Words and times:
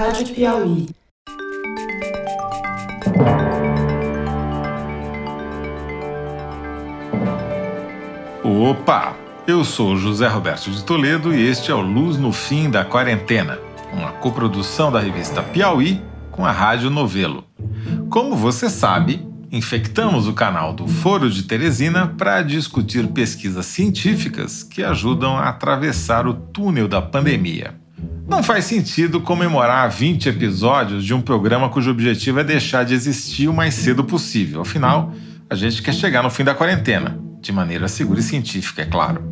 Rádio 0.00 0.28
Piauí. 0.28 0.88
Opa! 8.42 9.14
Eu 9.46 9.62
sou 9.62 9.98
José 9.98 10.26
Roberto 10.26 10.70
de 10.70 10.82
Toledo 10.84 11.34
e 11.34 11.46
este 11.46 11.70
é 11.70 11.74
o 11.74 11.82
Luz 11.82 12.16
no 12.16 12.32
Fim 12.32 12.70
da 12.70 12.82
Quarentena, 12.82 13.58
uma 13.92 14.12
coprodução 14.12 14.90
da 14.90 14.98
revista 14.98 15.42
Piauí 15.42 16.00
com 16.30 16.46
a 16.46 16.50
Rádio 16.50 16.88
Novelo. 16.88 17.44
Como 18.08 18.34
você 18.34 18.70
sabe, 18.70 19.28
infectamos 19.52 20.26
o 20.26 20.32
canal 20.32 20.72
do 20.72 20.88
Foro 20.88 21.28
de 21.28 21.42
Teresina 21.42 22.06
para 22.06 22.40
discutir 22.40 23.06
pesquisas 23.08 23.66
científicas 23.66 24.62
que 24.62 24.82
ajudam 24.82 25.36
a 25.36 25.50
atravessar 25.50 26.26
o 26.26 26.32
túnel 26.32 26.88
da 26.88 27.02
pandemia. 27.02 27.79
Não 28.30 28.44
faz 28.44 28.64
sentido 28.64 29.20
comemorar 29.20 29.90
20 29.90 30.28
episódios 30.28 31.04
de 31.04 31.12
um 31.12 31.20
programa 31.20 31.68
cujo 31.68 31.90
objetivo 31.90 32.38
é 32.38 32.44
deixar 32.44 32.84
de 32.84 32.94
existir 32.94 33.48
o 33.48 33.52
mais 33.52 33.74
cedo 33.74 34.04
possível. 34.04 34.60
Afinal, 34.60 35.12
a 35.50 35.56
gente 35.56 35.82
quer 35.82 35.92
chegar 35.92 36.22
no 36.22 36.30
fim 36.30 36.44
da 36.44 36.54
quarentena, 36.54 37.18
de 37.40 37.50
maneira 37.50 37.88
segura 37.88 38.20
e 38.20 38.22
científica, 38.22 38.82
é 38.82 38.86
claro. 38.86 39.28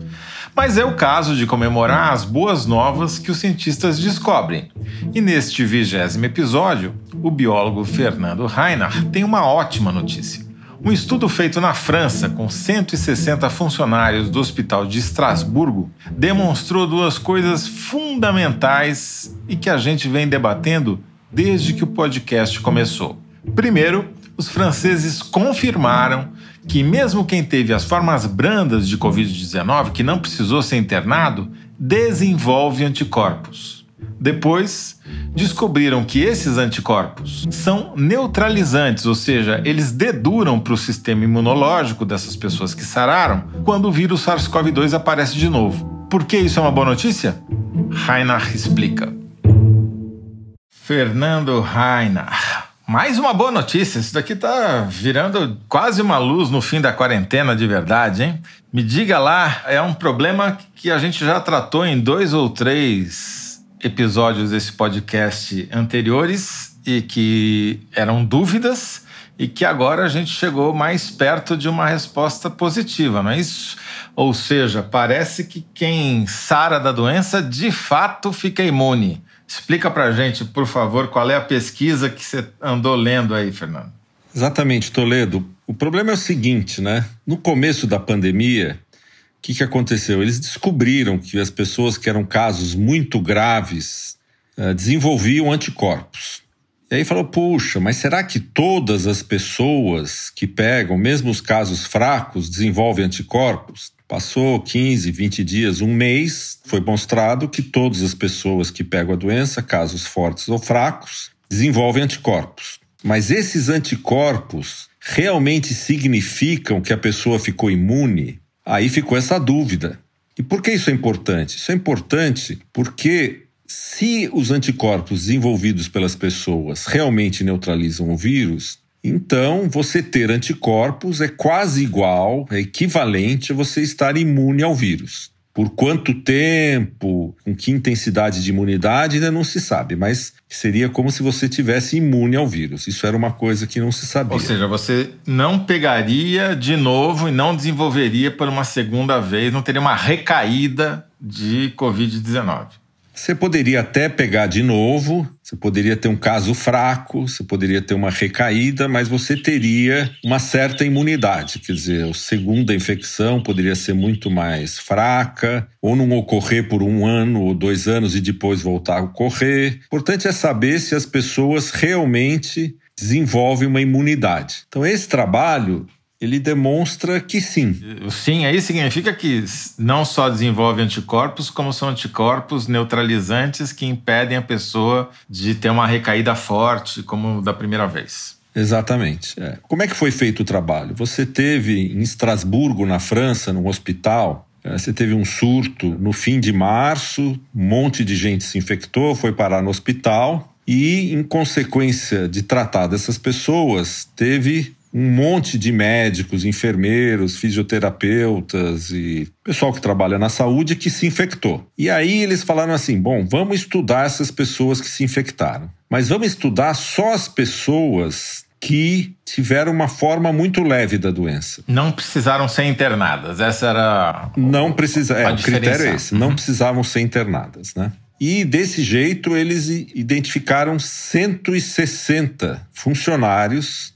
Mas 0.54 0.76
é 0.76 0.84
o 0.84 0.96
caso 0.96 1.37
de 1.37 1.46
comemorar 1.46 2.12
as 2.12 2.24
boas 2.24 2.66
novas 2.66 3.20
que 3.20 3.30
os 3.30 3.38
cientistas 3.38 4.00
descobrem. 4.00 4.68
E 5.15 5.20
neste 5.20 5.65
vigésimo 5.65 6.24
episódio, 6.24 6.92
o 7.23 7.30
biólogo 7.30 7.84
Fernando 7.84 8.46
Reinhardt 8.46 9.06
tem 9.10 9.23
uma 9.23 9.46
ótima 9.46 9.92
notícia. 9.92 10.48
Um 10.80 10.92
estudo 10.92 11.28
feito 11.28 11.60
na 11.60 11.74
França 11.74 12.28
com 12.28 12.48
160 12.48 13.50
funcionários 13.50 14.30
do 14.30 14.38
Hospital 14.38 14.87
de 14.87 15.01
Estrasburgo 15.01 15.91
demonstrou 16.10 16.87
duas 16.87 17.18
coisas 17.18 17.66
fundamentais 17.66 19.37
e 19.48 19.56
que 19.56 19.68
a 19.68 19.77
gente 19.77 20.09
vem 20.09 20.28
debatendo 20.28 21.01
desde 21.32 21.73
que 21.73 21.82
o 21.82 21.88
podcast 21.88 22.60
começou. 22.60 23.18
Primeiro, 23.56 24.09
os 24.37 24.49
franceses 24.49 25.21
confirmaram 25.21 26.29
que, 26.68 26.84
mesmo 26.84 27.24
quem 27.24 27.43
teve 27.43 27.73
as 27.74 27.84
formas 27.84 28.24
brandas 28.24 28.88
de 28.88 28.96
Covid-19, 28.96 29.90
que 29.90 30.04
não 30.04 30.21
precisou 30.21 30.62
ser 30.62 30.76
internado, 30.76 31.51
desenvolve 31.76 32.84
anticorpos. 32.84 33.77
Depois, 34.21 34.99
descobriram 35.35 36.05
que 36.05 36.21
esses 36.21 36.59
anticorpos 36.59 37.47
são 37.51 37.93
neutralizantes, 37.97 39.07
ou 39.07 39.15
seja, 39.15 39.63
eles 39.65 39.93
deduram 39.93 40.59
para 40.59 40.73
o 40.73 40.77
sistema 40.77 41.24
imunológico 41.24 42.05
dessas 42.05 42.35
pessoas 42.35 42.74
que 42.74 42.85
sararam 42.85 43.45
quando 43.65 43.87
o 43.87 43.93
vírus 43.93 44.27
SARS-CoV-2 44.27 44.93
aparece 44.93 45.37
de 45.37 45.49
novo. 45.49 46.07
Por 46.11 46.24
que 46.24 46.37
isso 46.37 46.59
é 46.59 46.63
uma 46.63 46.73
boa 46.73 46.87
notícia? 46.87 47.37
Reinhardt 47.91 48.57
explica. 48.57 49.13
Fernando 50.71 51.61
Reinhardt. 51.61 52.69
Mais 52.87 53.19
uma 53.19 53.35
boa 53.35 53.51
notícia. 53.51 53.99
Isso 53.99 54.15
daqui 54.15 54.35
tá 54.35 54.87
virando 54.89 55.59
quase 55.69 56.01
uma 56.01 56.16
luz 56.16 56.49
no 56.49 56.63
fim 56.63 56.80
da 56.80 56.91
quarentena 56.91 57.55
de 57.55 57.66
verdade, 57.66 58.23
hein? 58.23 58.43
Me 58.73 58.83
diga 58.83 59.19
lá, 59.19 59.63
é 59.66 59.80
um 59.83 59.93
problema 59.93 60.57
que 60.74 60.91
a 60.91 60.99
gente 60.99 61.23
já 61.24 61.39
tratou 61.39 61.85
em 61.85 62.01
dois 62.01 62.33
ou 62.33 62.49
três 62.49 63.48
episódios 63.82 64.50
desse 64.50 64.72
podcast 64.72 65.69
anteriores 65.72 66.78
e 66.87 67.03
que 67.03 67.81
eram 67.94 68.25
dúvidas 68.25 69.06
e 69.38 69.47
que 69.47 69.65
agora 69.65 70.04
a 70.04 70.09
gente 70.09 70.31
chegou 70.31 70.75
mais 70.75 71.10
perto 71.10 71.56
de 71.56 71.69
uma 71.69 71.87
resposta 71.87 72.50
positiva, 72.50 73.22
não 73.22 73.31
é 73.31 73.38
isso? 73.38 73.76
Ou 74.16 74.34
seja, 74.34 74.82
parece 74.82 75.44
que 75.44 75.65
quem 75.72 76.26
sara 76.26 76.81
da 76.81 76.91
doença 76.91 77.41
de 77.41 77.71
fato 77.71 78.32
fica 78.32 78.65
imune. 78.65 79.22
Explica 79.47 79.91
pra 79.91 80.10
gente, 80.10 80.44
por 80.44 80.66
favor, 80.66 81.09
qual 81.09 81.31
é 81.31 81.37
a 81.37 81.41
pesquisa 81.41 82.10
que 82.10 82.25
você 82.25 82.44
andou 82.60 82.97
lendo 82.97 83.34
aí, 83.34 83.53
Fernando. 83.53 83.93
Exatamente, 84.34 84.91
Toledo. 84.91 85.49
O 85.66 85.72
problema 85.72 86.10
é 86.10 86.15
o 86.15 86.16
seguinte, 86.16 86.81
né? 86.81 87.04
No 87.26 87.37
começo 87.37 87.87
da 87.87 87.99
pandemia, 87.99 88.78
que, 89.48 89.54
que 89.54 89.64
aconteceu? 89.64 90.20
Eles 90.20 90.38
descobriram 90.38 91.19
que 91.19 91.38
as 91.38 91.48
pessoas 91.48 91.97
que 91.97 92.10
eram 92.10 92.22
casos 92.22 92.75
muito 92.75 93.19
graves 93.19 94.19
uh, 94.59 94.75
desenvolviam 94.75 95.50
anticorpos. 95.50 96.42
E 96.91 96.97
aí 96.97 97.04
falou: 97.04 97.25
puxa, 97.25 97.81
mas 97.81 97.97
será 97.97 98.22
que 98.22 98.38
todas 98.41 99.06
as 99.06 99.22
pessoas 99.22 100.28
que 100.28 100.47
pegam, 100.47 100.98
mesmo 100.98 101.31
os 101.31 101.41
casos 101.41 101.86
fracos, 101.86 102.50
desenvolvem 102.50 103.06
anticorpos? 103.06 103.91
Passou 104.06 104.60
15, 104.60 105.10
20 105.10 105.44
dias, 105.44 105.80
um 105.80 105.94
mês, 105.94 106.59
foi 106.65 106.80
mostrado 106.80 107.48
que 107.48 107.62
todas 107.62 108.03
as 108.03 108.12
pessoas 108.12 108.70
que 108.70 108.84
pegam 108.84 109.15
a 109.15 109.16
doença, 109.16 109.62
casos 109.62 110.06
fortes 110.06 110.47
ou 110.50 110.59
fracos, 110.59 111.30
desenvolvem 111.48 112.03
anticorpos. 112.03 112.80
Mas 113.03 113.30
esses 113.30 113.70
anticorpos 113.70 114.88
realmente 115.00 115.72
significam 115.72 116.82
que 116.82 116.92
a 116.92 116.98
pessoa 116.98 117.38
ficou 117.38 117.70
imune? 117.70 118.41
Aí 118.69 118.91
ficou 118.91 119.17
essa 119.17 119.41
dúvida. 119.41 119.99
E 120.39 120.43
por 120.43 120.61
que 120.61 120.71
isso 120.73 120.91
é 120.91 120.93
importante? 120.93 121.56
Isso 121.56 121.73
é 121.73 121.75
importante 121.75 122.59
porque 122.71 123.45
se 123.67 124.29
os 124.31 124.51
anticorpos 124.51 125.21
desenvolvidos 125.23 125.89
pelas 125.89 126.15
pessoas 126.15 126.84
realmente 126.84 127.43
neutralizam 127.43 128.11
o 128.11 128.17
vírus, 128.17 128.78
então 129.03 129.71
você 129.71 130.03
ter 130.03 130.31
anticorpos 130.31 131.23
é 131.23 131.28
quase 131.28 131.83
igual, 131.83 132.47
é 132.51 132.61
equivalente 132.61 133.53
a 133.53 133.55
você 133.55 133.81
estar 133.81 134.19
imune 134.19 134.62
ao 134.62 134.75
vírus. 134.75 135.31
Por 135.59 135.71
quanto 135.71 136.15
tempo, 136.15 137.37
com 137.45 137.53
que 137.53 137.73
intensidade 137.73 138.45
de 138.45 138.51
imunidade, 138.51 139.17
ainda 139.17 139.29
não 139.29 139.43
se 139.43 139.61
sabe, 139.61 139.97
mas 139.97 140.35
seria 140.49 140.89
como 140.89 141.11
se 141.11 141.21
você 141.21 141.49
tivesse 141.49 141.97
imune 141.97 142.37
ao 142.37 142.47
vírus. 142.47 142.87
Isso 142.87 143.05
era 143.05 143.17
uma 143.17 143.33
coisa 143.33 143.67
que 143.67 143.81
não 143.81 143.91
se 143.91 144.07
sabia. 144.07 144.35
Ou 144.35 144.39
seja, 144.39 144.69
você 144.69 145.11
não 145.27 145.59
pegaria 145.59 146.55
de 146.55 146.77
novo 146.77 147.29
e 147.29 147.33
não 147.33 147.57
desenvolveria 147.57 148.31
por 148.31 148.49
uma 148.49 148.63
segunda 148.63 149.19
vez, 149.19 149.53
não 149.53 149.61
teria 149.61 149.81
uma 149.81 149.97
recaída 149.97 151.05
de 151.21 151.75
Covid-19. 151.77 152.69
Você 153.19 153.34
poderia 153.34 153.81
até 153.81 154.09
pegar 154.09 154.47
de 154.47 154.62
novo, 154.62 155.29
você 155.43 155.56
poderia 155.56 155.97
ter 155.97 156.06
um 156.06 156.17
caso 156.17 156.55
fraco, 156.55 157.27
você 157.27 157.43
poderia 157.43 157.83
ter 157.83 157.93
uma 157.93 158.11
recaída, 158.11 158.87
mas 158.87 159.09
você 159.09 159.37
teria 159.37 160.09
uma 160.25 160.39
certa 160.39 160.84
imunidade. 160.84 161.59
Quer 161.59 161.73
dizer, 161.73 162.09
a 162.09 162.15
segunda 162.15 162.73
infecção 162.73 163.43
poderia 163.43 163.75
ser 163.75 163.93
muito 163.93 164.31
mais 164.31 164.78
fraca, 164.78 165.67
ou 165.83 165.97
não 165.97 166.17
ocorrer 166.17 166.69
por 166.69 166.81
um 166.81 167.05
ano 167.05 167.43
ou 167.43 167.55
dois 167.55 167.89
anos 167.89 168.15
e 168.15 168.21
depois 168.21 168.62
voltar 168.62 168.99
a 168.99 169.03
ocorrer. 169.03 169.81
O 169.93 169.97
importante 169.97 170.28
é 170.28 170.33
saber 170.33 170.78
se 170.78 170.95
as 170.95 171.05
pessoas 171.05 171.73
realmente 171.73 172.77
desenvolvem 172.97 173.67
uma 173.67 173.81
imunidade. 173.81 174.59
Então, 174.69 174.87
esse 174.87 175.09
trabalho 175.09 175.89
ele 176.21 176.39
demonstra 176.39 177.21
que 177.21 177.41
sim. 177.41 177.81
Sim 178.11 178.45
aí 178.45 178.61
significa 178.61 179.12
que 179.12 179.45
não 179.79 180.05
só 180.05 180.29
desenvolve 180.29 180.83
anticorpos, 180.83 181.49
como 181.49 181.73
são 181.73 181.89
anticorpos 181.89 182.67
neutralizantes 182.67 183.73
que 183.73 183.87
impedem 183.87 184.37
a 184.37 184.43
pessoa 184.43 185.11
de 185.31 185.55
ter 185.55 185.71
uma 185.71 185.87
recaída 185.87 186.34
forte, 186.34 187.03
como 187.03 187.41
da 187.41 187.53
primeira 187.53 187.87
vez. 187.87 188.37
Exatamente. 188.55 189.41
É. 189.41 189.59
Como 189.62 189.83
é 189.83 189.87
que 189.87 189.95
foi 189.95 190.11
feito 190.11 190.41
o 190.41 190.45
trabalho? 190.45 190.95
Você 190.97 191.25
teve 191.25 191.93
em 191.93 192.01
Estrasburgo, 192.01 192.84
na 192.84 192.99
França, 192.99 193.53
num 193.53 193.69
hospital, 193.69 194.49
é, 194.65 194.77
você 194.77 194.93
teve 194.93 195.15
um 195.15 195.25
surto 195.25 195.87
no 196.01 196.12
fim 196.12 196.41
de 196.41 196.53
março, 196.53 197.39
um 197.55 197.62
monte 197.62 198.05
de 198.05 198.17
gente 198.17 198.43
se 198.43 198.59
infectou, 198.59 199.15
foi 199.15 199.33
parar 199.33 199.62
no 199.62 199.71
hospital 199.71 200.53
e, 200.67 201.15
em 201.15 201.23
consequência 201.23 202.28
de 202.28 202.43
tratar 202.43 202.89
dessas 202.89 203.17
pessoas, 203.17 204.09
teve 204.17 204.75
um 204.93 205.10
monte 205.10 205.59
de 205.59 205.71
médicos, 205.71 206.44
enfermeiros, 206.44 207.37
fisioterapeutas 207.37 208.91
e 208.91 209.28
pessoal 209.44 209.72
que 209.72 209.81
trabalha 209.81 210.19
na 210.19 210.28
saúde 210.28 210.76
que 210.76 210.91
se 210.91 211.06
infectou. 211.06 211.66
E 211.76 211.91
aí 211.91 212.22
eles 212.22 212.43
falaram 212.43 212.72
assim: 212.72 213.00
bom, 213.00 213.27
vamos 213.27 213.60
estudar 213.60 214.06
essas 214.06 214.31
pessoas 214.31 214.81
que 214.81 214.88
se 214.88 215.04
infectaram, 215.04 215.71
mas 215.91 216.09
vamos 216.09 216.28
estudar 216.28 216.74
só 216.74 217.13
as 217.13 217.28
pessoas 217.28 218.47
que 218.60 219.15
tiveram 219.24 219.72
uma 219.72 219.89
forma 219.89 220.33
muito 220.33 220.63
leve 220.63 220.98
da 220.98 221.10
doença. 221.10 221.63
Não 221.66 221.92
precisaram 221.92 222.48
ser 222.48 222.65
internadas. 222.65 223.41
Essa 223.41 223.68
era 223.68 224.33
não 224.36 224.72
precisa. 224.72 225.15
É, 225.15 225.30
o 225.30 225.36
critério 225.36 225.86
é 225.86 225.95
esse. 225.95 226.13
Uhum. 226.13 226.18
Não 226.18 226.34
precisavam 226.34 226.83
ser 226.83 227.01
internadas, 227.01 227.74
né? 227.74 227.92
E 228.21 228.45
desse 228.45 228.83
jeito 228.83 229.36
eles 229.36 229.68
identificaram 229.68 230.77
160 230.77 232.66
funcionários 232.72 233.95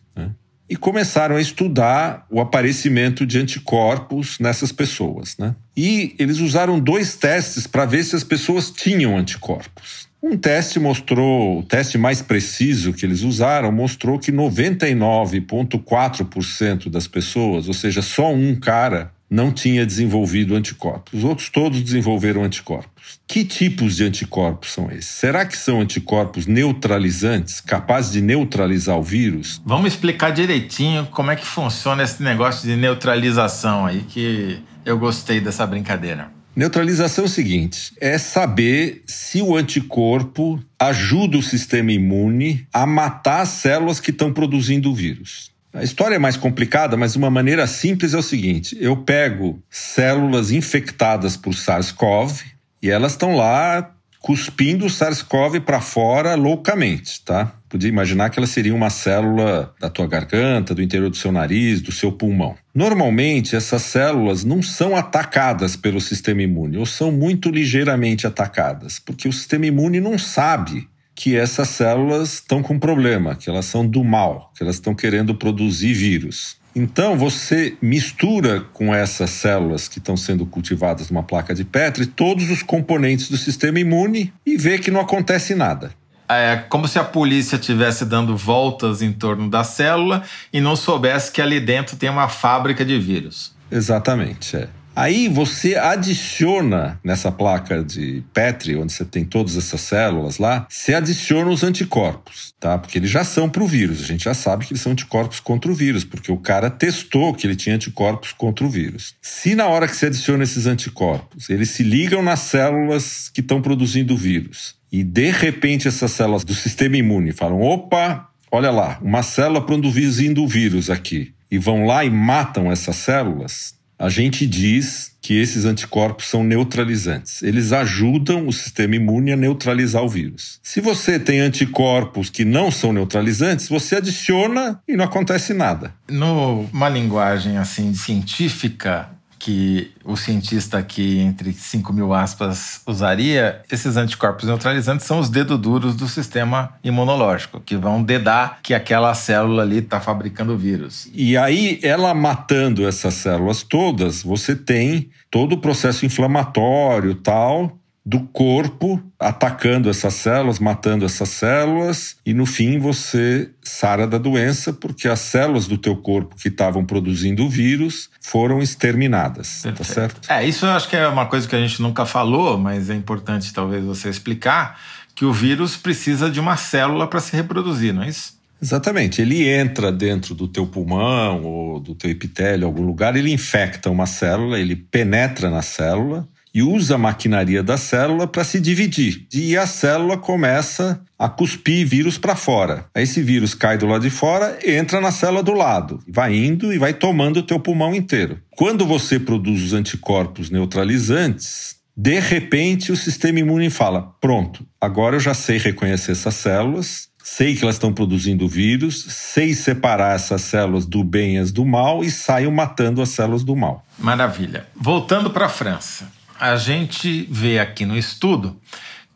e 0.73 0.77
começaram 0.77 1.37
a 1.37 1.41
estudar 1.41 2.27
o 2.31 2.41
aparecimento 2.41 3.27
de 3.27 3.39
anticorpos 3.39 4.39
nessas 4.39 4.73
pessoas. 4.73 5.37
Né? 5.37 5.55
E 5.77 6.15
eles 6.19 6.39
usaram 6.39 6.81
dois 6.81 7.15
testes 7.15 7.67
para 7.67 7.85
ver 7.85 8.03
se 8.03 8.17
as 8.17 8.25
pessoas 8.25 8.71
tinham 8.71 9.19
anticorpos. 9.19 10.09
Um 10.23 10.35
teste 10.35 10.81
mostrou, 10.81 11.59
o 11.59 11.63
teste 11.63 11.99
mais 11.99 12.23
preciso 12.23 12.95
que 12.95 13.05
eles 13.05 13.21
usaram, 13.21 13.71
mostrou 13.71 14.19
que 14.19 14.33
99,4% 14.33 16.89
das 16.89 17.07
pessoas, 17.07 17.69
ou 17.69 17.75
seja, 17.75 18.01
só 18.01 18.33
um 18.33 18.59
cara, 18.59 19.13
não 19.33 19.51
tinha 19.51 19.87
desenvolvido 19.87 20.55
anticorpos. 20.55 21.15
Os 21.15 21.25
outros 21.25 21.49
todos 21.49 21.81
desenvolveram 21.81 22.45
anticorpos. 22.45 23.19
Que 23.27 23.47
tipos 23.47 23.97
de 23.97 24.05
anticorpos 24.05 24.73
são 24.73 24.91
esses? 24.91 25.07
Será 25.07 25.47
que 25.47 25.57
são 25.57 25.81
anticorpos 25.81 26.47
neutralizantes, 26.47 27.59
capazes 27.59 28.13
de 28.13 28.21
neutralizar 28.21 28.99
o 28.99 29.03
vírus? 29.03 29.63
Vamos 29.65 29.95
explicar 29.95 30.33
direitinho 30.33 31.07
como 31.07 31.31
é 31.31 31.37
que 31.37 31.47
funciona 31.47 32.03
esse 32.03 32.23
negócio 32.23 32.69
de 32.69 32.77
neutralização 32.77 33.87
aí, 33.87 34.03
que 34.03 34.59
eu 34.85 34.99
gostei 34.99 35.41
dessa 35.41 35.67
brincadeira. 35.67 36.31
Neutralização 36.55 37.25
é 37.25 37.27
o 37.27 37.31
seguinte: 37.31 37.95
é 37.99 38.19
saber 38.19 39.03
se 39.07 39.41
o 39.41 39.57
anticorpo 39.57 40.63
ajuda 40.79 41.39
o 41.39 41.43
sistema 41.43 41.91
imune 41.91 42.67
a 42.71 42.85
matar 42.85 43.41
as 43.41 43.49
células 43.49 43.99
que 43.99 44.11
estão 44.11 44.31
produzindo 44.31 44.91
o 44.91 44.95
vírus. 44.95 45.52
A 45.73 45.83
história 45.83 46.17
é 46.17 46.19
mais 46.19 46.37
complicada, 46.37 46.97
mas 46.97 47.17
uma 47.17 47.31
maneira 47.31 47.67
simples 47.67 48.13
é 48.13 48.19
o 48.19 48.23
seguinte: 48.23 48.77
eu 48.81 48.97
pego 48.97 49.63
células 49.71 50.51
infectadas 50.51 51.37
por 51.37 51.55
SARS-CoV 51.55 52.43
e 52.83 52.91
elas 52.91 53.13
estão 53.13 53.35
lá 53.35 53.95
cuspindo 54.21 54.87
o 54.87 54.91
SARS-CoV 54.91 55.61
para 55.61 55.81
fora 55.81 56.35
loucamente, 56.37 57.25
tá? 57.25 57.53
Podia 57.69 57.89
imaginar 57.89 58.31
que 58.31 58.39
ela 58.39 58.47
seria 58.47 58.75
uma 58.75 58.91
célula 58.91 59.75
da 59.81 59.89
tua 59.89 60.07
garganta, 60.07 60.75
do 60.75 60.83
interior 60.83 61.11
do 61.11 61.17
seu 61.17 61.33
nariz, 61.33 61.81
do 61.81 61.91
seu 61.91 62.13
pulmão. 62.13 62.55
Normalmente, 62.75 63.57
essas 63.57 63.83
células 63.83 64.45
não 64.45 64.63
são 64.63 64.95
atacadas 64.95 65.75
pelo 65.75 66.01
sistema 66.01 66.43
imune, 66.43 66.77
ou 66.77 66.87
são 66.87 67.11
muito 67.11 67.51
ligeiramente 67.51 68.27
atacadas, 68.27 68.99
porque 68.99 69.27
o 69.27 69.33
sistema 69.33 69.67
imune 69.67 70.01
não 70.01 70.19
sabe 70.19 70.87
que 71.15 71.37
essas 71.37 71.69
células 71.69 72.35
estão 72.35 72.63
com 72.63 72.79
problema, 72.79 73.35
que 73.35 73.49
elas 73.49 73.67
são 73.67 73.87
do 73.87 74.03
mal, 74.03 74.51
que 74.57 74.63
elas 74.63 74.77
estão 74.77 74.95
querendo 74.95 75.35
produzir 75.35 75.93
vírus. 75.93 76.57
Então, 76.75 77.17
você 77.19 77.77
mistura 77.83 78.61
com 78.73 78.95
essas 78.95 79.29
células 79.29 79.89
que 79.89 79.99
estão 79.99 80.17
sendo 80.17 80.47
cultivadas 80.47 81.11
numa 81.11 81.23
placa 81.23 81.55
de 81.55 81.65
Petri 81.65 82.07
todos 82.07 82.51
os 82.51 82.63
componentes 82.63 83.29
do 83.29 83.37
sistema 83.37 83.79
imune 83.79 84.33
e 84.47 84.57
vê 84.57 84.79
que 84.79 84.91
não 84.91 85.01
acontece 85.01 85.55
nada. 85.55 85.91
É 86.29 86.57
como 86.57 86.89
se 86.89 86.99
a 86.99 87.05
polícia 87.05 87.57
estivesse 87.57 88.07
dando 88.07 88.35
voltas 88.35 89.03
em 89.03 89.13
torno 89.13 89.51
da 89.51 89.63
célula 89.63 90.23
e 90.51 90.63
não 90.63 90.75
soubesse 90.75 91.31
que 91.31 91.43
ali 91.43 91.61
dentro 91.61 91.97
tem 91.97 92.09
uma 92.09 92.29
fábrica 92.29 92.85
de 92.85 92.99
vírus. 92.99 93.55
Exatamente, 93.71 94.57
é. 94.57 94.69
Aí 94.95 95.27
você 95.27 95.75
adiciona 95.75 97.01
nessa 97.03 97.33
placa 97.33 97.83
de 97.83 98.23
Petri, 98.35 98.77
onde 98.77 98.93
você 98.93 99.07
tem 99.07 99.25
todas 99.25 99.57
essas 99.57 99.81
células 99.81 100.37
lá, 100.37 100.67
você 100.69 100.93
adiciona 100.93 101.51
os 101.51 101.63
anticorpos, 101.63 102.55
tá? 102.61 102.77
Porque 102.77 102.99
eles 102.99 103.09
já 103.09 103.25
são 103.25 103.49
para 103.49 103.63
o 103.63 103.67
vírus. 103.67 104.03
A 104.03 104.07
gente 104.07 104.25
já 104.25 104.35
sabe 104.35 104.67
que 104.67 104.73
eles 104.73 104.83
são 104.83 104.93
anticorpos 104.93 105.41
contra 105.41 105.73
o 105.73 105.75
vírus, 105.75 106.05
porque 106.05 106.31
o 106.31 106.37
cara 106.37 106.69
testou 106.69 107.33
que 107.33 107.47
ele 107.47 107.57
tinha 107.57 107.75
anticorpos 107.75 108.33
contra 108.33 108.67
o 108.67 108.69
vírus. 108.69 109.15
Se 109.23 109.55
na 109.55 109.67
hora 109.67 109.89
que 109.89 109.97
você 109.97 110.07
adiciona 110.07 110.45
esses 110.45 110.67
anticorpos, 110.67 111.49
eles 111.49 111.71
se 111.71 111.83
ligam 111.83 112.23
nas 112.23 112.41
células 112.41 113.31
que 113.33 113.41
estão 113.41 113.63
produzindo 113.63 114.13
o 114.13 114.17
vírus, 114.17 114.75
e 114.91 115.03
de 115.03 115.31
repente 115.31 115.89
essas 115.89 116.13
células 116.13 116.45
do 116.45 116.55
sistema 116.55 116.99
imune 116.99 117.33
falam: 117.33 117.63
opa, 117.63 118.29
olha 118.51 118.71
lá, 118.71 118.99
uma 119.01 119.23
célula 119.23 119.65
produzindo 119.65 120.43
o 120.43 120.49
vírus 120.49 120.91
aqui, 120.91 121.33
e 121.51 121.57
vão 121.57 121.87
lá 121.87 122.05
e 122.05 122.11
matam 122.11 122.71
essas 122.71 122.97
células 122.97 123.81
a 124.03 124.09
gente 124.09 124.45
diz 124.49 125.13
que 125.23 125.41
esses 125.41 125.65
anticorpos 125.65 126.27
são 126.27 126.43
neutralizantes. 126.43 127.41
Eles 127.41 127.73
ajudam 127.73 128.49
o 128.49 128.53
sistema 128.53 128.97
imune 128.97 129.31
a 129.31 129.37
neutralizar 129.37 130.03
o 130.03 130.09
vírus. 130.09 130.59
Se 130.61 130.81
você 130.81 131.21
tem 131.21 131.39
anticorpos 131.39 132.29
que 132.29 132.45
não 132.45 132.73
são 132.73 132.93
neutralizantes, 132.93 133.69
você 133.69 133.95
adiciona 133.95 134.81
e 134.89 134.97
não 134.97 135.05
acontece 135.05 135.55
nada. 135.55 135.95
Numa 136.11 136.89
linguagem 136.89 137.59
assim 137.59 137.95
científica, 137.95 139.09
que 139.43 139.91
o 140.05 140.17
cientista 140.17 140.79
aqui, 140.79 141.19
entre 141.19 141.53
5 141.53 141.93
mil 141.93 142.15
aspas, 142.15 142.81
usaria, 142.87 143.61
esses 143.69 143.97
anticorpos 143.97 144.45
neutralizantes 144.45 145.05
são 145.05 145.19
os 145.19 145.29
dedos 145.29 145.59
duros 145.59 145.97
do 145.97 146.07
sistema 146.07 146.75
imunológico, 146.85 147.59
que 147.59 147.77
vão 147.77 148.01
dedar 148.01 148.61
que 148.63 148.73
aquela 148.73 149.13
célula 149.15 149.65
ali 149.65 149.79
está 149.79 150.01
fabricando 150.01 150.57
vírus. 150.57 151.11
E 151.13 151.37
aí, 151.37 151.81
ela 151.83 152.15
matando 152.15 152.87
essas 152.87 153.15
células 153.15 153.65
todas, 153.65 154.23
você 154.23 154.55
tem 154.55 155.11
todo 155.29 155.55
o 155.55 155.61
processo 155.61 156.07
inflamatório 156.07 157.17
tal, 157.17 157.77
do 158.05 158.21
corpo 158.21 159.01
atacando 159.19 159.89
essas 159.89 160.15
células, 160.15 160.59
matando 160.59 161.05
essas 161.05 161.29
células, 161.29 162.17
e 162.27 162.35
no 162.35 162.45
fim 162.45 162.79
você 162.79 163.51
sara 163.63 164.07
da 164.07 164.19
doença 164.19 164.73
porque 164.73 165.07
as 165.07 165.21
células 165.21 165.69
do 165.69 165.79
teu 165.79 165.97
corpo 165.97 166.35
que 166.35 166.49
estavam 166.49 166.85
produzindo 166.85 167.45
o 167.45 167.49
vírus 167.49 168.11
foram 168.21 168.61
exterminadas, 168.61 169.63
tá 169.63 169.73
Perfeito. 169.73 169.89
tá 169.89 169.95
certo? 169.95 170.31
É, 170.31 170.45
isso 170.47 170.67
eu 170.67 170.71
acho 170.71 170.89
que 170.89 170.97
é 170.97 171.07
uma 171.07 171.27
coisa 171.27 171.47
que 171.47 171.55
a 171.55 171.61
gente 171.61 171.81
nunca 171.81 172.05
falou, 172.05 172.59
mas 172.59 172.91
é 172.91 172.95
importante 172.95 173.53
talvez 173.53 173.85
você 173.85 174.09
explicar 174.09 174.81
que 175.15 175.25
o 175.25 175.33
vírus 175.33 175.77
precisa 175.77 176.29
de 176.29 176.41
uma 176.41 176.57
célula 176.57 177.07
para 177.07 177.21
se 177.21 177.37
reproduzir, 177.37 177.95
não 177.95 178.03
é 178.03 178.09
isso? 178.09 178.41
Exatamente. 178.61 179.21
Ele 179.21 179.49
entra 179.49 179.91
dentro 179.91 180.37
do 180.37 180.47
teu 180.47 180.67
pulmão 180.67 181.43
ou 181.43 181.81
do 181.81 181.97
teu 181.97 182.11
epitélio, 182.11 182.67
algum 182.67 182.83
lugar, 182.83 183.17
ele 183.17 183.33
infecta 183.33 183.91
uma 183.91 184.07
célula, 184.07 184.59
ele 184.59 184.77
penetra 184.77 185.51
na 185.51 185.63
célula 185.63 186.29
e 186.55 186.63
usa 186.63 186.97
a 186.97 186.99
maquinaria 186.99 187.63
da 187.63 187.77
célula 187.77 188.27
para 188.27 188.45
se 188.45 188.61
dividir. 188.61 189.27
E 189.33 189.57
a 189.57 189.67
célula 189.67 190.19
começa 190.19 191.01
a 191.19 191.29
cuspir 191.29 191.87
vírus 191.87 192.19
para 192.19 192.37
fora. 192.37 192.87
Aí 192.95 193.05
esse 193.05 193.23
vírus 193.23 193.55
cai 193.55 193.79
do 193.79 193.87
lado 193.87 194.03
de 194.03 194.11
fora, 194.11 194.59
entra 194.65 195.01
na 195.01 195.11
célula 195.11 195.43
do 195.43 195.53
lado, 195.53 196.01
vai 196.07 196.35
indo 196.35 196.73
e 196.73 196.79
vai 196.79 196.93
tomando 196.93 197.39
o 197.39 197.43
teu 197.43 197.59
pulmão 197.59 197.95
inteiro. 197.95 198.39
Quando 198.57 198.85
você 198.85 199.19
produz 199.19 199.63
os 199.63 199.73
anticorpos 199.73 200.51
neutralizantes, 200.51 201.77
de 201.97 202.19
repente 202.19 202.91
o 202.91 202.97
sistema 202.97 203.39
imune 203.39 203.71
fala: 203.71 204.15
"Pronto, 204.21 204.67
agora 204.81 205.17
eu 205.17 205.21
já 205.21 205.35
sei 205.35 205.59
reconhecer 205.59 206.13
essas 206.13 206.35
células, 206.35 207.09
sei 207.23 207.55
que 207.55 207.63
elas 207.63 207.77
estão 207.77 207.93
produzindo 207.93 208.49
vírus, 208.49 209.05
sei 209.09 209.55
separar 209.55 210.17
essas 210.17 210.43
células 210.43 210.87
do 210.87 211.05
bem 211.05 211.37
e 211.37 211.39
as 211.39 211.53
do 211.53 211.65
mal 211.65 212.03
e 212.03 212.11
saio 212.11 212.51
matando 212.51 213.01
as 213.01 213.11
células 213.11 213.45
do 213.45 213.55
mal. 213.55 213.87
Maravilha. 213.99 214.67
Voltando 214.75 215.31
para 215.31 215.47
a 215.47 215.49
França 215.49 216.11
a 216.43 216.57
gente 216.57 217.23
vê 217.31 217.61
aqui 217.61 217.87
no 217.87 217.97
estudo 217.97 218.61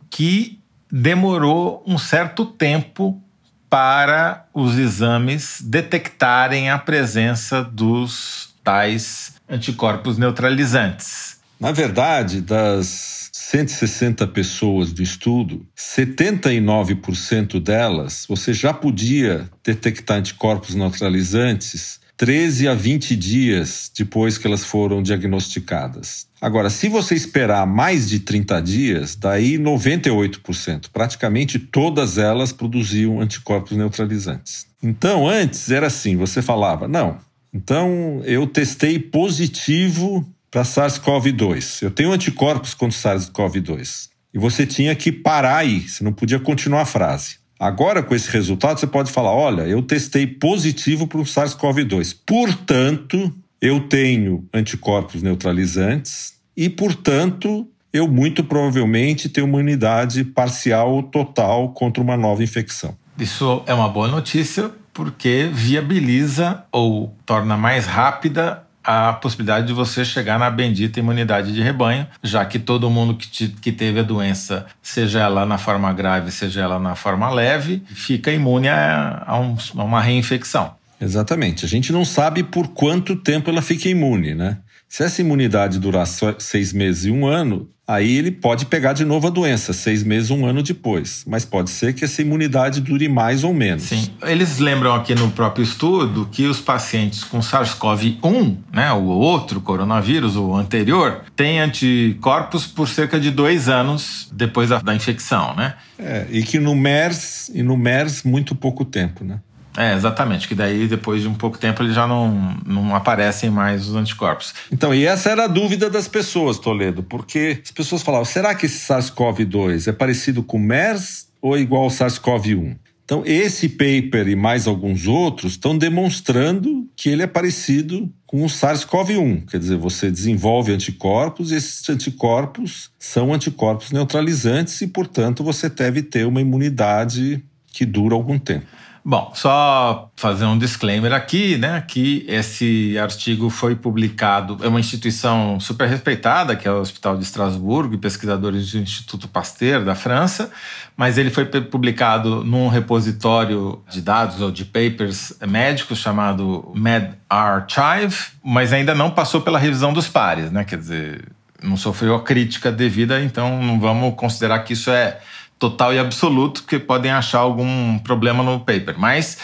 que 0.09 0.61
demorou 0.89 1.83
um 1.85 1.99
certo 1.99 2.47
tempo 2.47 3.21
para 3.69 4.47
os 4.55 4.79
exames 4.79 5.61
detectarem 5.61 6.71
a 6.71 6.79
presença 6.79 7.65
dos 7.65 8.55
tais 8.63 9.35
anticorpos 9.49 10.17
neutralizantes. 10.17 11.41
Na 11.59 11.73
verdade, 11.73 12.41
das 12.41 13.29
160 13.33 14.25
pessoas 14.29 14.93
do 14.93 15.03
estudo, 15.03 15.67
79% 15.77 17.59
delas 17.59 18.25
você 18.29 18.55
já 18.55 18.73
podia 18.73 19.51
detectar 19.65 20.19
anticorpos 20.19 20.77
neutralizantes 20.77 21.99
13 22.17 22.69
a 22.69 22.75
20 22.75 23.15
dias 23.15 23.91
depois 23.97 24.39
que 24.39 24.47
elas 24.47 24.65
foram 24.65 25.03
diagnosticadas. 25.03 26.27
Agora, 26.41 26.71
se 26.71 26.89
você 26.89 27.15
esperar 27.15 27.67
mais 27.67 28.09
de 28.09 28.21
30 28.21 28.61
dias, 28.63 29.17
daí 29.17 29.59
98%, 29.59 30.87
praticamente 30.93 31.59
todas 31.59 32.17
elas 32.17 32.53
produziam 32.53 33.21
anticorpos 33.21 33.77
neutralizantes. 33.77 34.67
Então, 34.83 35.29
antes 35.29 35.71
era 35.71 35.89
assim, 35.89 36.17
você 36.17 36.41
falava: 36.41 36.89
"Não, 36.89 37.19
então 37.53 38.23
eu 38.25 38.47
testei 38.47 38.99
positivo 38.99 40.27
para 40.51 40.63
SARS-CoV-2. 40.63 41.83
Eu 41.83 41.91
tenho 41.91 42.13
anticorpos 42.13 42.73
contra 42.73 42.97
SARS-CoV-2." 42.97 44.09
E 44.33 44.39
você 44.39 44.67
tinha 44.67 44.95
que 44.95 45.11
parar 45.11 45.59
aí, 45.59 45.81
você 45.81 46.05
não 46.05 46.13
podia 46.13 46.39
continuar 46.39 46.83
a 46.83 46.87
frase. 46.87 47.37
Agora, 47.59 48.03
com 48.03 48.15
esse 48.15 48.31
resultado, 48.31 48.79
você 48.79 48.87
pode 48.87 49.11
falar: 49.11 49.33
olha, 49.33 49.63
eu 49.63 49.83
testei 49.83 50.27
positivo 50.27 51.07
para 51.07 51.19
o 51.19 51.25
SARS-CoV-2. 51.25 52.17
Portanto, 52.27 53.33
eu 53.61 53.81
tenho 53.81 54.47
anticorpos 54.53 55.23
neutralizantes 55.23 56.35
e, 56.57 56.69
portanto, 56.69 57.67
eu 57.93 58.07
muito 58.07 58.45
provavelmente 58.45 59.29
tenho 59.29 59.47
uma 59.47 59.59
imunidade 59.59 60.23
parcial 60.25 60.93
ou 60.93 61.03
total 61.03 61.71
contra 61.71 62.03
uma 62.03 62.17
nova 62.17 62.43
infecção. 62.43 62.97
Isso 63.19 63.63
é 63.67 63.73
uma 63.73 63.89
boa 63.89 64.09
notícia 64.09 64.71
porque 64.93 65.49
viabiliza 65.53 66.65
ou 66.71 67.15
torna 67.25 67.57
mais 67.57 67.87
rápida 67.87 68.66
a 68.87 69.13
possibilidade 69.13 69.67
de 69.67 69.73
você 69.73 70.05
chegar 70.05 70.39
na 70.39 70.49
bendita 70.49 71.01
imunidade 71.01 71.53
de 71.53 71.61
rebanho, 71.61 72.07
já 72.23 72.45
que 72.45 72.57
todo 72.57 72.89
mundo 72.89 73.17
que, 73.17 73.29
te, 73.29 73.49
que 73.49 73.73
teve 73.73 73.99
a 73.99 74.03
doença, 74.05 74.65
seja 74.81 75.21
ela 75.21 75.45
na 75.45 75.59
forma 75.59 75.93
grave, 75.93 76.31
seja 76.31 76.61
ela 76.63 76.79
na 76.79 76.95
forma 76.95 77.29
leve, 77.29 77.83
fica 77.89 78.31
imune 78.31 78.69
a, 78.69 79.25
a, 79.27 79.41
um, 79.41 79.57
a 79.77 79.83
uma 79.83 80.01
reinfecção. 80.01 80.75
Exatamente. 81.01 81.65
A 81.65 81.69
gente 81.69 81.93
não 81.93 82.05
sabe 82.05 82.43
por 82.43 82.69
quanto 82.69 83.17
tempo 83.17 83.51
ela 83.51 83.61
fica 83.61 83.89
imune, 83.89 84.35
né? 84.35 84.59
Se 84.89 85.03
essa 85.03 85.21
imunidade 85.21 85.79
durar 85.79 86.07
seis 86.07 86.73
meses 86.73 87.07
e 87.07 87.11
um 87.11 87.27
ano, 87.27 87.69
aí 87.87 88.17
ele 88.17 88.31
pode 88.31 88.67
pegar 88.67 88.93
de 88.93 89.05
novo 89.05 89.27
a 89.27 89.31
doença, 89.31 89.73
seis 89.73 90.03
meses, 90.03 90.31
um 90.31 90.47
ano 90.47 90.63
depois. 90.63 91.25
Mas 91.27 91.45
pode 91.45 91.71
ser 91.71 91.93
que 91.93 92.05
essa 92.05 92.23
imunidade 92.23 92.81
dure 92.81 93.09
mais 93.09 93.45
ou 93.45 93.53
menos. 93.53 93.85
Sim. 93.85 94.11
Eles 94.23 94.59
lembram 94.59 94.95
aqui 94.95 95.15
no 95.15 95.31
próprio 95.31 95.63
estudo 95.63 96.29
que 96.31 96.47
os 96.47 96.61
pacientes 96.61 97.25
com 97.25 97.41
SARS-CoV-1, 97.41 98.57
né, 98.73 98.93
o 98.93 99.05
outro 99.05 99.61
coronavírus, 99.61 100.37
o 100.37 100.55
anterior, 100.55 101.25
têm 101.35 101.61
anticorpos 101.61 102.67
por 102.67 102.89
cerca 102.89 103.21
de 103.21 103.31
dois 103.31 103.69
anos 103.69 104.29
depois 104.33 104.69
da, 104.69 104.79
da 104.79 104.95
infecção, 104.95 105.55
né? 105.55 105.75
É, 105.99 106.27
e 106.31 106.43
que 106.43 106.59
no 106.59 106.75
MERS, 106.75 107.51
e 107.55 107.63
no 107.63 107.77
MERS, 107.77 108.23
muito 108.23 108.55
pouco 108.55 108.85
tempo, 108.85 109.25
né? 109.25 109.41
É, 109.77 109.95
exatamente, 109.95 110.49
que 110.49 110.55
daí 110.55 110.89
depois 110.89 111.21
de 111.21 111.29
um 111.29 111.35
pouco 111.35 111.59
tempo 111.59 111.83
eles 111.83 111.95
já 111.95 112.07
não, 112.07 112.57
não 112.65 112.97
aparecem 112.97 113.51
mais 113.51 113.87
os 113.89 113.95
anticorpos. 113.95 114.55
Então, 114.73 114.95
e 114.95 115.05
essa 115.05 115.31
era 115.31 115.45
a 115.45 115.49
dúvida 115.49 115.91
das 115.91 116.09
pessoas, 116.09 116.59
Toledo, 116.59 117.03
porque 117.03 117.61
as 117.63 117.71
pessoas 117.71 118.03
falavam: 118.03 118.25
será 118.25 118.55
que 118.55 118.67
esse 118.67 118.87
SARS-CoV-2 118.87 119.89
é 119.89 119.93
parecido 119.93 120.43
com 120.43 120.57
o 120.57 120.61
MERS 120.61 121.29
ou 121.43 121.59
igual 121.59 121.85
ao 121.85 121.91
SARS-CoV-1? 121.91 122.77
Então, 123.05 123.23
esse 123.25 123.69
paper 123.69 124.27
e 124.27 124.35
mais 124.35 124.67
alguns 124.67 125.07
outros 125.07 125.53
estão 125.53 125.79
demonstrando 125.79 126.89
que 126.97 127.09
ele 127.09 127.23
é 127.23 127.27
parecido 127.27 128.13
com 128.27 128.45
o 128.45 128.49
SARS-CoV-1. 128.49 129.47
Quer 129.49 129.59
dizer, 129.61 129.77
você 129.77 130.11
desenvolve 130.11 130.73
anticorpos 130.73 131.53
e 131.53 131.55
esses 131.55 131.89
anticorpos 131.89 132.91
são 132.99 133.33
anticorpos 133.33 133.93
neutralizantes 133.93 134.81
e, 134.81 134.89
portanto, 134.89 135.45
você 135.45 135.69
deve 135.69 136.03
ter 136.03 136.27
uma 136.27 136.41
imunidade 136.41 137.45
que 137.73 137.87
dura 137.87 138.15
algum 138.17 138.39
tempo. 138.41 138.67
Bom, 139.09 139.31
só 139.37 140.11
fazer 140.17 140.47
um 140.47 140.59
disclaimer 140.59 141.13
aqui, 141.13 141.57
né? 141.57 141.81
Que 141.87 142.25
esse 142.27 142.99
artigo 142.99 143.49
foi 143.49 143.77
publicado, 143.77 144.59
é 144.65 144.67
uma 144.67 144.81
instituição 144.81 145.61
super 145.61 145.87
respeitada, 145.89 146.57
que 146.57 146.67
é 146.67 146.73
o 146.73 146.81
Hospital 146.81 147.17
de 147.17 147.23
Estrasburgo, 147.23 147.95
e 147.95 147.99
pesquisadores 147.99 148.73
do 148.73 148.79
Instituto 148.79 149.29
Pasteur 149.29 149.85
da 149.85 149.95
França, 149.95 150.51
mas 150.97 151.19
ele 151.19 151.31
foi 151.31 151.45
publicado 151.45 152.43
num 152.43 152.67
repositório 152.67 153.81
de 153.89 154.03
dados 154.03 154.41
ou 154.41 154.51
de 154.51 154.65
papers 154.65 155.35
médicos 155.47 155.99
chamado 155.99 156.73
MedArchive, 156.75 158.33
mas 158.43 158.73
ainda 158.73 158.93
não 158.93 159.13
passou 159.13 159.41
pela 159.41 159.61
revisão 159.61 159.93
dos 159.93 160.09
pares, 160.09 160.51
né? 160.51 160.65
Quer 160.65 160.79
dizer, 160.79 161.29
não 161.63 161.77
sofreu 161.77 162.17
a 162.17 162.25
crítica 162.25 162.73
devida, 162.73 163.23
então 163.23 163.63
não 163.63 163.79
vamos 163.79 164.17
considerar 164.17 164.59
que 164.65 164.73
isso 164.73 164.91
é 164.91 165.21
total 165.59 165.95
e 165.95 165.99
absoluto, 165.99 166.65
que 166.65 166.79
podem 166.79 167.11
achar 167.11 167.39
algum 167.39 167.99
problema 167.99 168.43
no 168.43 168.61
paper. 168.61 168.99
Mas 168.99 169.39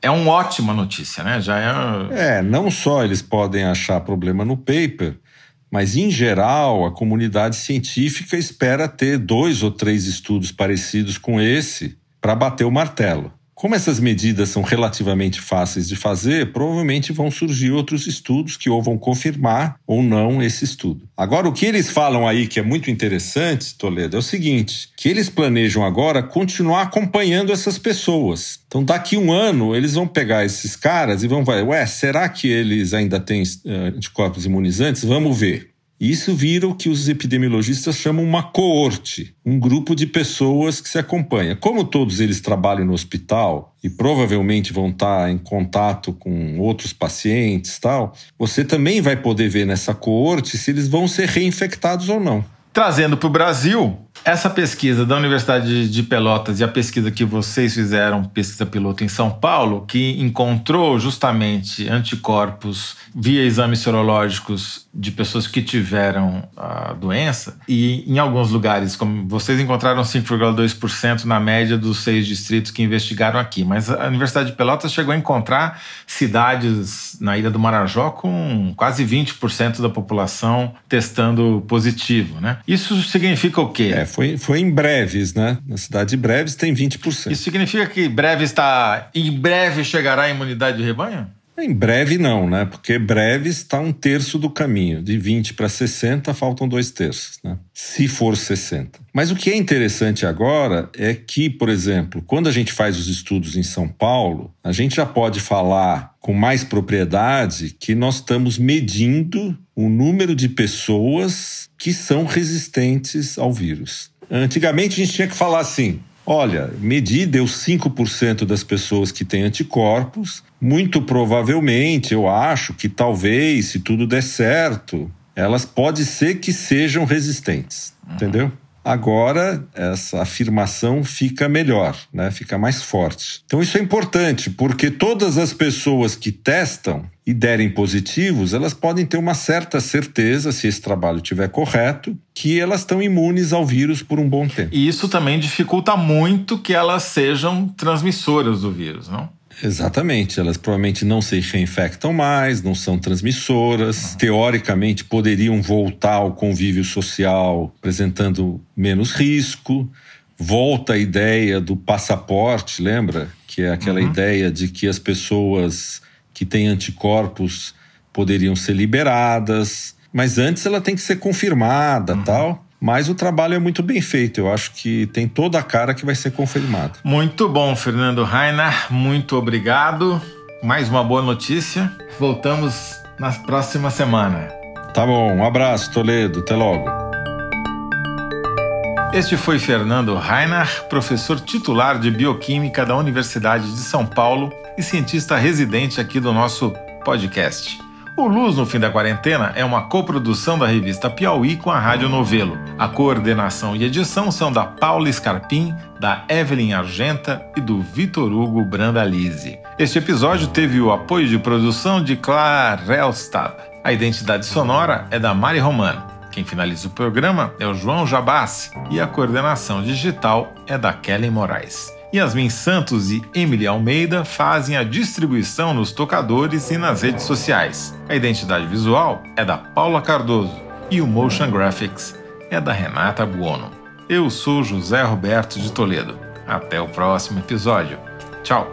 é 0.00 0.10
uma 0.10 0.30
ótima 0.30 0.72
notícia, 0.72 1.24
né? 1.24 1.40
Já 1.40 1.58
é... 2.10 2.38
é, 2.38 2.42
não 2.42 2.70
só 2.70 3.04
eles 3.04 3.22
podem 3.22 3.64
achar 3.64 4.00
problema 4.00 4.44
no 4.44 4.56
paper, 4.56 5.16
mas 5.70 5.96
em 5.96 6.10
geral 6.10 6.86
a 6.86 6.92
comunidade 6.92 7.56
científica 7.56 8.36
espera 8.36 8.88
ter 8.88 9.18
dois 9.18 9.62
ou 9.62 9.70
três 9.70 10.06
estudos 10.06 10.52
parecidos 10.52 11.18
com 11.18 11.40
esse 11.40 11.98
para 12.20 12.34
bater 12.34 12.64
o 12.64 12.70
martelo. 12.70 13.32
Como 13.56 13.74
essas 13.74 13.98
medidas 13.98 14.50
são 14.50 14.60
relativamente 14.60 15.40
fáceis 15.40 15.88
de 15.88 15.96
fazer, 15.96 16.52
provavelmente 16.52 17.10
vão 17.10 17.30
surgir 17.30 17.70
outros 17.70 18.06
estudos 18.06 18.54
que 18.54 18.68
ou 18.68 18.82
vão 18.82 18.98
confirmar 18.98 19.80
ou 19.86 20.02
não 20.02 20.42
esse 20.42 20.62
estudo. 20.62 21.08
Agora, 21.16 21.48
o 21.48 21.52
que 21.54 21.64
eles 21.64 21.88
falam 21.88 22.28
aí 22.28 22.46
que 22.46 22.60
é 22.60 22.62
muito 22.62 22.90
interessante, 22.90 23.74
Toledo, 23.74 24.14
é 24.14 24.18
o 24.18 24.22
seguinte: 24.22 24.90
que 24.94 25.08
eles 25.08 25.30
planejam 25.30 25.82
agora 25.82 26.22
continuar 26.22 26.82
acompanhando 26.82 27.50
essas 27.50 27.78
pessoas. 27.78 28.60
Então, 28.66 28.84
daqui 28.84 29.16
um 29.16 29.32
ano, 29.32 29.74
eles 29.74 29.94
vão 29.94 30.06
pegar 30.06 30.44
esses 30.44 30.76
caras 30.76 31.22
e 31.22 31.26
vão 31.26 31.42
ver, 31.42 31.64
ué, 31.64 31.86
será 31.86 32.28
que 32.28 32.48
eles 32.48 32.92
ainda 32.92 33.18
têm 33.18 33.42
uh, 33.42 33.96
anticorpos 33.96 34.44
imunizantes? 34.44 35.02
Vamos 35.02 35.34
ver. 35.40 35.75
Isso 35.98 36.34
vira 36.34 36.68
o 36.68 36.74
que 36.74 36.90
os 36.90 37.08
epidemiologistas 37.08 37.96
chamam 37.96 38.22
uma 38.22 38.42
coorte, 38.42 39.34
um 39.44 39.58
grupo 39.58 39.94
de 39.94 40.06
pessoas 40.06 40.78
que 40.78 40.90
se 40.90 40.98
acompanha. 40.98 41.56
Como 41.56 41.84
todos 41.84 42.20
eles 42.20 42.40
trabalham 42.40 42.84
no 42.84 42.92
hospital 42.92 43.74
e 43.82 43.88
provavelmente 43.88 44.74
vão 44.74 44.90
estar 44.90 45.30
em 45.30 45.38
contato 45.38 46.12
com 46.12 46.58
outros 46.58 46.92
pacientes, 46.92 47.78
tal, 47.78 48.14
você 48.38 48.62
também 48.62 49.00
vai 49.00 49.16
poder 49.16 49.48
ver 49.48 49.64
nessa 49.64 49.94
coorte 49.94 50.58
se 50.58 50.70
eles 50.70 50.86
vão 50.86 51.08
ser 51.08 51.28
reinfectados 51.28 52.10
ou 52.10 52.20
não. 52.20 52.44
Trazendo 52.74 53.16
para 53.16 53.26
o 53.26 53.30
Brasil, 53.30 53.96
essa 54.26 54.50
pesquisa 54.50 55.06
da 55.06 55.16
Universidade 55.16 55.88
de 55.88 56.02
Pelotas 56.02 56.58
e 56.58 56.64
a 56.64 56.68
pesquisa 56.68 57.12
que 57.12 57.24
vocês 57.24 57.74
fizeram, 57.74 58.24
pesquisa 58.24 58.66
piloto 58.66 59.04
em 59.04 59.08
São 59.08 59.30
Paulo, 59.30 59.86
que 59.86 60.20
encontrou 60.20 60.98
justamente 60.98 61.88
anticorpos 61.88 62.96
via 63.14 63.44
exames 63.44 63.78
sorológicos 63.78 64.88
de 64.92 65.12
pessoas 65.12 65.46
que 65.46 65.62
tiveram 65.62 66.42
a 66.56 66.92
doença, 66.94 67.56
e 67.68 68.02
em 68.04 68.18
alguns 68.18 68.50
lugares, 68.50 68.96
como 68.96 69.28
vocês 69.28 69.60
encontraram 69.60 70.02
5,2% 70.02 71.24
na 71.24 71.38
média 71.38 71.78
dos 71.78 71.98
seis 71.98 72.26
distritos 72.26 72.72
que 72.72 72.82
investigaram 72.82 73.38
aqui, 73.38 73.64
mas 73.64 73.88
a 73.88 74.08
Universidade 74.08 74.50
de 74.50 74.56
Pelotas 74.56 74.92
chegou 74.92 75.12
a 75.14 75.16
encontrar 75.16 75.80
cidades 76.04 77.16
na 77.20 77.38
Ilha 77.38 77.50
do 77.50 77.60
Marajó 77.60 78.10
com 78.10 78.74
quase 78.76 79.04
20% 79.04 79.80
da 79.80 79.88
população 79.88 80.74
testando 80.88 81.64
positivo, 81.68 82.40
né? 82.40 82.58
Isso 82.66 83.00
significa 83.02 83.60
o 83.60 83.68
quê? 83.68 83.92
É, 83.94 84.04
foi, 84.16 84.38
foi 84.38 84.60
em 84.60 84.70
Breves, 84.70 85.34
né? 85.34 85.58
Na 85.68 85.76
cidade 85.76 86.08
de 86.08 86.16
Breves 86.16 86.54
tem 86.54 86.74
20%. 86.74 87.30
Isso 87.30 87.42
significa 87.42 87.84
que 87.84 88.08
Breves 88.08 88.48
está. 88.48 89.10
Em 89.14 89.30
breve 89.30 89.84
chegará 89.84 90.22
a 90.22 90.30
imunidade 90.30 90.78
de 90.78 90.82
rebanho? 90.82 91.30
Em 91.58 91.72
breve 91.72 92.18
não, 92.18 92.48
né? 92.48 92.66
Porque 92.66 92.98
breve 92.98 93.48
está 93.48 93.80
um 93.80 93.92
terço 93.92 94.38
do 94.38 94.50
caminho. 94.50 95.02
De 95.02 95.16
20 95.16 95.54
para 95.54 95.68
60, 95.68 96.34
faltam 96.34 96.68
dois 96.68 96.90
terços, 96.90 97.38
né? 97.42 97.56
Se 97.72 98.06
for 98.06 98.36
60. 98.36 99.00
Mas 99.12 99.30
o 99.30 99.36
que 99.36 99.50
é 99.50 99.56
interessante 99.56 100.26
agora 100.26 100.90
é 100.96 101.14
que, 101.14 101.48
por 101.48 101.68
exemplo, 101.68 102.22
quando 102.26 102.48
a 102.48 102.52
gente 102.52 102.72
faz 102.72 102.98
os 102.98 103.08
estudos 103.08 103.56
em 103.56 103.62
São 103.62 103.88
Paulo, 103.88 104.52
a 104.62 104.70
gente 104.72 104.96
já 104.96 105.06
pode 105.06 105.40
falar 105.40 106.14
com 106.20 106.34
mais 106.34 106.62
propriedade 106.62 107.74
que 107.78 107.94
nós 107.94 108.16
estamos 108.16 108.58
medindo 108.58 109.56
o 109.74 109.88
número 109.88 110.34
de 110.34 110.48
pessoas 110.48 111.70
que 111.78 111.92
são 111.92 112.24
resistentes 112.24 113.38
ao 113.38 113.52
vírus. 113.52 114.10
Antigamente 114.30 115.00
a 115.00 115.04
gente 115.04 115.14
tinha 115.14 115.28
que 115.28 115.34
falar 115.34 115.60
assim: 115.60 116.00
Olha, 116.26 116.72
medir 116.80 117.26
deu 117.26 117.44
5% 117.44 118.44
das 118.44 118.64
pessoas 118.64 119.12
que 119.12 119.24
têm 119.24 119.44
anticorpos. 119.44 120.42
Muito 120.60 121.00
provavelmente, 121.00 122.12
eu 122.12 122.28
acho 122.28 122.74
que 122.74 122.88
talvez, 122.88 123.66
se 123.66 123.78
tudo 123.78 124.06
der 124.06 124.22
certo, 124.22 125.10
elas 125.36 125.64
pode 125.64 126.04
ser 126.04 126.40
que 126.40 126.52
sejam 126.52 127.04
resistentes, 127.04 127.94
uhum. 128.06 128.14
entendeu? 128.14 128.52
Agora, 128.84 129.64
essa 129.74 130.22
afirmação 130.22 131.02
fica 131.02 131.48
melhor, 131.48 131.96
né? 132.12 132.30
fica 132.30 132.56
mais 132.56 132.82
forte. 132.82 133.42
Então, 133.44 133.60
isso 133.60 133.76
é 133.76 133.80
importante, 133.80 134.48
porque 134.48 134.90
todas 134.90 135.38
as 135.38 135.52
pessoas 135.52 136.14
que 136.14 136.30
testam 136.30 137.04
e 137.26 137.34
derem 137.34 137.68
positivos, 137.68 138.54
elas 138.54 138.72
podem 138.72 139.04
ter 139.04 139.16
uma 139.16 139.34
certa 139.34 139.80
certeza, 139.80 140.52
se 140.52 140.68
esse 140.68 140.80
trabalho 140.80 141.16
estiver 141.16 141.48
correto, 141.48 142.16
que 142.32 142.60
elas 142.60 142.80
estão 142.80 143.02
imunes 143.02 143.52
ao 143.52 143.66
vírus 143.66 144.00
por 144.00 144.20
um 144.20 144.28
bom 144.28 144.46
tempo. 144.46 144.68
E 144.72 144.86
isso 144.86 145.08
também 145.08 145.40
dificulta 145.40 145.96
muito 145.96 146.56
que 146.56 146.72
elas 146.72 147.02
sejam 147.02 147.66
transmissoras 147.76 148.60
do 148.60 148.70
vírus, 148.70 149.08
não? 149.08 149.28
Exatamente, 149.60 150.38
elas 150.38 150.56
provavelmente 150.56 151.04
não 151.04 151.20
se 151.22 151.40
reinfectam 151.40 152.12
mais, 152.12 152.62
não 152.62 152.74
são 152.74 152.98
transmissoras, 152.98 154.12
uhum. 154.12 154.18
teoricamente 154.18 155.02
poderiam 155.02 155.60
voltar 155.62 156.16
ao 156.16 156.32
convívio 156.32 156.84
social 156.84 157.74
apresentando 157.78 158.60
menos 158.76 159.12
risco. 159.12 159.90
Volta 160.38 160.92
a 160.92 160.98
ideia 160.98 161.58
do 161.58 161.74
passaporte, 161.74 162.82
lembra? 162.82 163.30
Que 163.46 163.62
é 163.62 163.70
aquela 163.70 163.98
uhum. 163.98 164.06
ideia 164.06 164.50
de 164.50 164.68
que 164.68 164.86
as 164.86 164.98
pessoas 164.98 166.02
que 166.36 166.44
têm 166.44 166.68
anticorpos 166.68 167.74
poderiam 168.12 168.54
ser 168.54 168.74
liberadas, 168.74 169.96
mas 170.12 170.36
antes 170.36 170.66
ela 170.66 170.82
tem 170.82 170.94
que 170.94 171.00
ser 171.00 171.16
confirmada, 171.16 172.12
uhum. 172.14 172.22
tal. 172.24 172.64
Mas 172.78 173.08
o 173.08 173.14
trabalho 173.14 173.54
é 173.54 173.58
muito 173.58 173.82
bem 173.82 174.02
feito. 174.02 174.40
Eu 174.40 174.52
acho 174.52 174.72
que 174.72 175.06
tem 175.06 175.26
toda 175.26 175.58
a 175.58 175.62
cara 175.62 175.94
que 175.94 176.04
vai 176.04 176.14
ser 176.14 176.32
confirmado. 176.32 176.98
Muito 177.02 177.48
bom, 177.48 177.74
Fernando 177.74 178.22
Rainer. 178.22 178.92
Muito 178.92 179.34
obrigado. 179.34 180.20
Mais 180.62 180.90
uma 180.90 181.02
boa 181.02 181.22
notícia. 181.22 181.90
Voltamos 182.20 183.00
na 183.18 183.32
próxima 183.32 183.90
semana. 183.90 184.50
Tá 184.92 185.06
bom. 185.06 185.36
Um 185.36 185.44
abraço, 185.44 185.90
Toledo. 185.90 186.40
Até 186.40 186.54
logo. 186.54 186.84
Este 189.14 189.38
foi 189.38 189.58
Fernando 189.58 190.14
Rainer, 190.16 190.84
professor 190.90 191.40
titular 191.40 191.98
de 191.98 192.10
Bioquímica 192.10 192.84
da 192.84 192.94
Universidade 192.94 193.72
de 193.72 193.80
São 193.80 194.04
Paulo 194.04 194.52
e 194.76 194.82
cientista 194.82 195.36
residente 195.36 196.00
aqui 196.00 196.20
do 196.20 196.32
nosso 196.32 196.72
podcast. 197.04 197.78
O 198.16 198.26
Luz 198.26 198.56
no 198.56 198.64
Fim 198.64 198.78
da 198.78 198.88
Quarentena 198.88 199.52
é 199.54 199.62
uma 199.62 199.88
coprodução 199.88 200.58
da 200.58 200.66
revista 200.66 201.10
Piauí 201.10 201.56
com 201.56 201.70
a 201.70 201.78
Rádio 201.78 202.08
Novelo. 202.08 202.58
A 202.78 202.88
coordenação 202.88 203.76
e 203.76 203.84
edição 203.84 204.32
são 204.32 204.50
da 204.50 204.64
Paula 204.64 205.12
Scarpim, 205.12 205.74
da 206.00 206.24
Evelyn 206.26 206.72
Argenta 206.72 207.44
e 207.54 207.60
do 207.60 207.82
Vitor 207.82 208.32
Hugo 208.32 208.64
Brandalize. 208.64 209.58
Este 209.78 209.98
episódio 209.98 210.46
teve 210.48 210.80
o 210.80 210.90
apoio 210.90 211.28
de 211.28 211.38
produção 211.38 212.02
de 212.02 212.16
Clara. 212.16 212.80
A 213.84 213.92
identidade 213.92 214.46
sonora 214.46 215.06
é 215.10 215.18
da 215.18 215.34
Mari 215.34 215.58
Romano. 215.58 216.02
Quem 216.32 216.42
finaliza 216.42 216.88
o 216.88 216.90
programa 216.90 217.52
é 217.60 217.66
o 217.66 217.74
João 217.74 218.06
Jabassi 218.06 218.70
e 218.90 218.98
a 218.98 219.06
coordenação 219.06 219.82
digital 219.82 220.52
é 220.66 220.78
da 220.78 220.92
Kelly 220.92 221.30
Moraes. 221.30 221.95
Yasmin 222.14 222.48
Santos 222.48 223.10
e 223.10 223.22
Emily 223.34 223.66
Almeida 223.66 224.24
fazem 224.24 224.76
a 224.76 224.84
distribuição 224.84 225.74
nos 225.74 225.92
tocadores 225.92 226.70
e 226.70 226.78
nas 226.78 227.02
redes 227.02 227.24
sociais. 227.24 227.94
A 228.08 228.14
identidade 228.14 228.66
visual 228.66 229.22
é 229.36 229.44
da 229.44 229.58
Paula 229.58 230.00
Cardoso 230.00 230.54
e 230.90 231.00
o 231.00 231.06
Motion 231.06 231.50
Graphics 231.50 232.14
é 232.50 232.60
da 232.60 232.72
Renata 232.72 233.26
Buono. 233.26 233.70
Eu 234.08 234.30
sou 234.30 234.62
José 234.62 235.02
Roberto 235.02 235.58
de 235.58 235.72
Toledo. 235.72 236.18
Até 236.46 236.80
o 236.80 236.88
próximo 236.88 237.40
episódio. 237.40 237.98
Tchau! 238.44 238.70